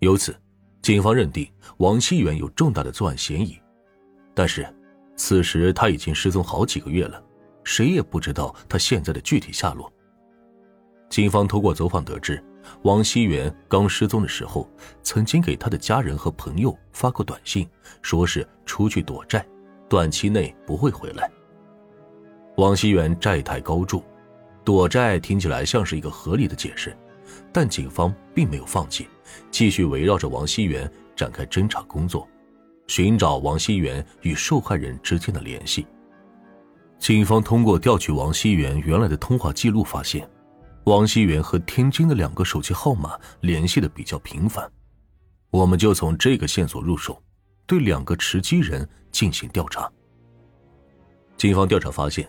[0.00, 0.34] 由此，
[0.80, 1.46] 警方认定
[1.76, 3.58] 王熙元有重大的作案嫌疑。
[4.34, 4.66] 但是，
[5.14, 7.22] 此时他已经失踪好几个月了，
[7.64, 9.92] 谁也不知道他现在的具体下落。
[11.10, 12.42] 警方通过走访得知，
[12.82, 14.66] 王熙元刚失踪的时候，
[15.02, 17.68] 曾经给他的家人和朋友发过短信，
[18.00, 19.46] 说是出去躲债，
[19.86, 21.30] 短期内不会回来。
[22.56, 24.02] 王熙元债台高筑，
[24.64, 26.96] 躲债听起来像是一个合理的解释，
[27.52, 29.06] 但警方并没有放弃，
[29.50, 32.28] 继续围绕着王熙元展开侦查工作。
[32.86, 35.86] 寻找王熙元与受害人之间的联系。
[36.98, 40.28] 警方通过调取王熙元原来的通话记录，发现
[40.84, 44.68] 王熙元和天津的两个手机号码联系的比较频繁。
[45.50, 47.22] 我们就从这个线索入手，
[47.64, 49.88] 对两个持机人进行调查。
[51.36, 52.28] 警方调查发现，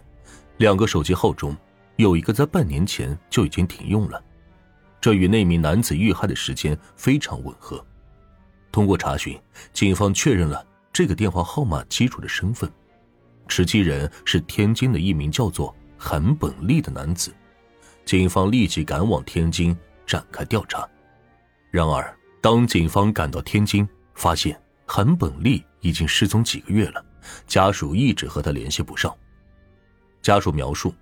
[0.57, 1.57] 两个手机号中
[1.95, 4.23] 有一个在半年前就已经停用了，
[5.01, 7.83] 这与那名男子遇害的时间非常吻合。
[8.71, 9.37] 通过查询，
[9.73, 12.71] 警方确认了这个电话号码机主的身份，
[13.47, 17.33] 持机人是天津的一名叫做韩本利的男子。
[18.05, 19.75] 警方立即赶往天津
[20.05, 20.87] 展开调查。
[21.69, 27.03] 然而，当警方赶到天津，发现韩本利已经失踪几个月了，
[27.47, 29.15] 家属一直和他联系不上。
[30.21, 30.93] 家属描述，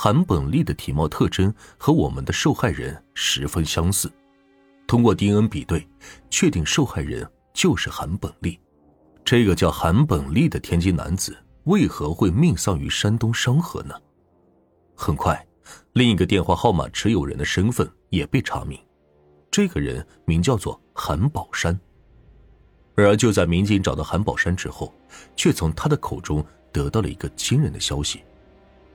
[0.00, 4.08] 韩本利的体貌特征和我们的受害人十分相似。
[4.86, 5.84] 通过 DNA 比对，
[6.30, 8.60] 确定受害人就是韩本利。
[9.24, 13.94] 这个叫韩本利的天津男子为何会命丧于山东商河呢？
[14.94, 15.44] 很快，
[15.94, 18.78] 另一个电话号码持有人的身份也被查明，
[19.50, 21.76] 这个人名叫做韩宝山。
[22.94, 24.94] 然而就在民警找到韩宝山之后，
[25.34, 28.22] 却从他的口中得到了一个惊人的消息：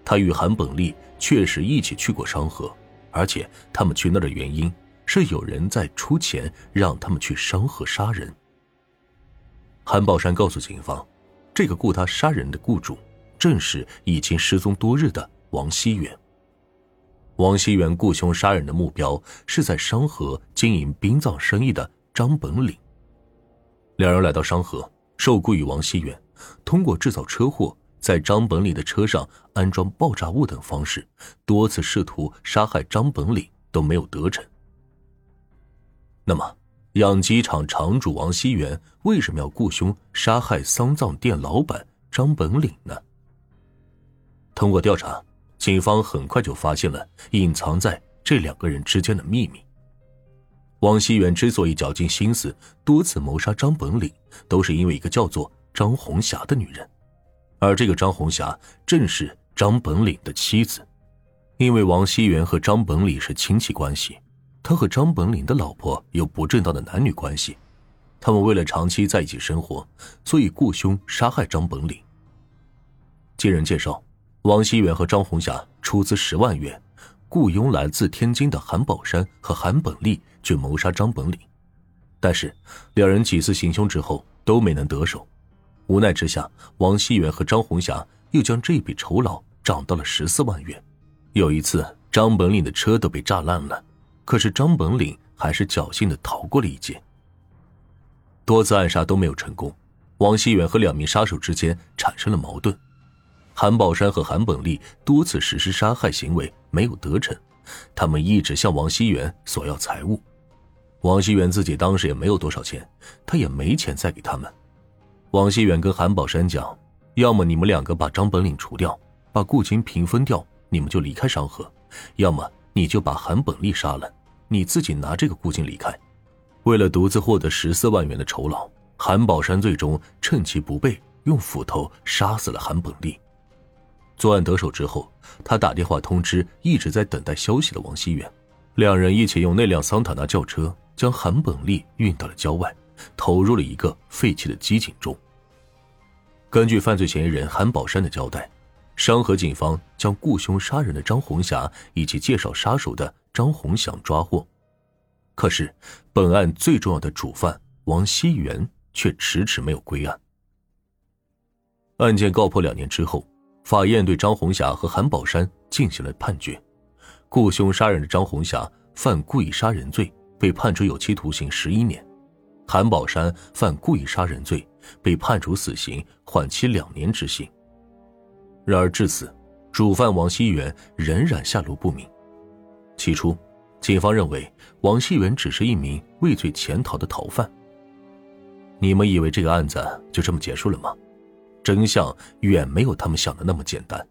[0.05, 2.73] 他与韩本利确实一起去过商河，
[3.11, 4.73] 而且他们去那的原因。
[5.05, 8.33] 是有人在出钱让他们去商河杀人。
[9.83, 11.05] 韩宝山告诉警方，
[11.53, 12.97] 这个雇他杀人的雇主
[13.37, 16.17] 正是已经失踪多日的王熙元。
[17.35, 22.73] 王熙元雇凶杀人的目标是在商河经营殡葬生意的张本领。
[23.97, 26.17] 两人来到商河，受雇于王熙元，
[26.63, 31.07] 通过制造车祸，在张本岭的车上安装爆炸物等方式，
[31.45, 34.43] 多次试图杀害张本岭都没有得逞。
[36.25, 36.57] 那么，
[36.93, 42.93] 养鸡场场主王熙元为什么要雇凶杀害丧葬店老板张本岭呢？
[44.53, 45.23] 通过调查，
[45.57, 49.63] 警方很快就发现了隐藏在这两个人之间的秘密。
[50.81, 52.53] 王熙元之所以绞尽心思
[52.83, 54.11] 多次谋杀张本岭，
[54.49, 56.85] 都是因为一个叫做张红霞的女人，
[57.65, 60.85] 而这个张红霞正是张本岭的妻子。
[61.57, 64.17] 因为王熙元和张本岭是亲戚关系。
[64.61, 67.57] 他和张本岭的老婆有不正当的男女关系，
[68.19, 69.85] 他们为了长期在一起生活，
[70.23, 72.01] 所以雇凶杀害张本岭。
[73.35, 74.01] 经人介绍，
[74.43, 76.81] 王熙元和张红霞出资十万元，
[77.27, 81.37] 雇佣来自天津的韩宝山和韩本利去谋杀张本岭，
[82.21, 82.55] 但是
[82.93, 85.27] 两人几次行凶之后都没能得手，
[85.87, 90.81] 无奈之下，王熙元和张红霞又将这笔酬劳涨到了十四万元。
[91.33, 93.83] 有一次，张本岭的车都被炸烂了。
[94.25, 97.01] 可是张本岭还是侥幸的逃过了一劫。
[98.45, 99.75] 多次暗杀都没有成功，
[100.19, 102.77] 王熙元和两名杀手之间产生了矛盾。
[103.53, 107.35] 韩宝山和韩本利多次实施杀害行为没有得逞，
[107.93, 110.21] 他们一直向王熙元索要财物。
[111.01, 112.89] 王熙元自己当时也没有多少钱，
[113.25, 114.51] 他也没钱再给他们。
[115.33, 116.77] 王熙远跟韩宝山讲
[117.15, 118.95] ：“要么你们两个把张本岭除掉，
[119.31, 121.65] 把顾金平分掉，你们就离开商河；
[122.17, 124.11] 要么……”你就把韩本利杀了，
[124.47, 125.91] 你自己拿这个顾金离开。
[126.63, 133.19] 为了独自获得十四万元的酬劳，韩宝山最终趁其不备，用斧头杀死了韩本利。
[134.17, 135.11] 作案得手之后，
[135.43, 138.31] 他打电话通知一直在等待消息的王熙远，
[138.75, 142.75] 两人一起用那辆桑塔纳轿车将韩本利运到了郊外，
[143.15, 145.17] 投入了一个废弃的机井中。
[146.49, 148.49] 根据犯罪嫌疑人韩宝山的交代。
[148.95, 154.45] 商河警方将雇凶杀人的张红霞以及介绍杀手的张红祥抓获，
[155.33, 155.73] 可是
[156.13, 160.21] 本案最重要的主犯王熙元却迟迟没有归案。
[161.97, 163.27] 案件告破两年之后，
[163.63, 166.61] 法院对张红霞和韩宝山进行了判决：
[167.29, 171.99] 雇凶杀人的张红霞犯故意杀人罪，被判处有期徒刑十一年；
[172.67, 174.67] 韩宝山犯故意杀人罪，
[175.01, 177.47] 被判处死刑，缓期两年执行。
[178.65, 179.33] 然而至此，
[179.71, 182.07] 主犯王熙元仍然下落不明。
[182.97, 183.37] 起初，
[183.81, 184.51] 警方认为
[184.81, 187.51] 王熙元只是一名畏罪潜逃的逃犯。
[188.79, 189.79] 你们以为这个案子
[190.11, 190.95] 就这么结束了吗？
[191.63, 194.05] 真相远没有他们想的那么简单。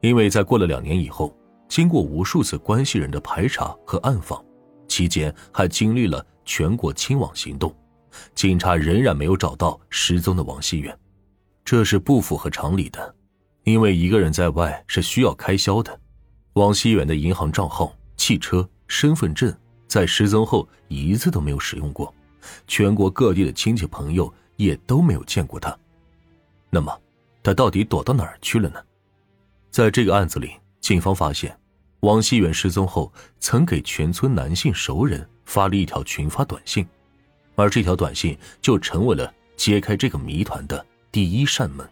[0.00, 1.36] 因为在过了两年以后，
[1.68, 4.42] 经过无数次关系人的排查和暗访，
[4.88, 7.72] 期间还经历了全国清网行动，
[8.34, 10.98] 警察仍然没有找到失踪的王熙元，
[11.64, 13.14] 这是不符合常理的。
[13.62, 15.96] 因为一个人在外是需要开销的，
[16.54, 19.56] 王熙元的银行账号、汽车、身份证
[19.86, 22.12] 在失踪后一次都没有使用过，
[22.66, 25.78] 全国各地的亲戚朋友也都没有见过他。
[26.68, 26.92] 那么，
[27.44, 28.80] 他到底躲到哪儿去了呢？
[29.70, 30.50] 在这个案子里，
[30.80, 31.56] 警方发现，
[32.00, 36.86] 王熙远失踪后曾给全村男性熟人发了一条群发短信，
[37.56, 41.86] 而这条短信就成为了揭开这个谜团的第一扇门。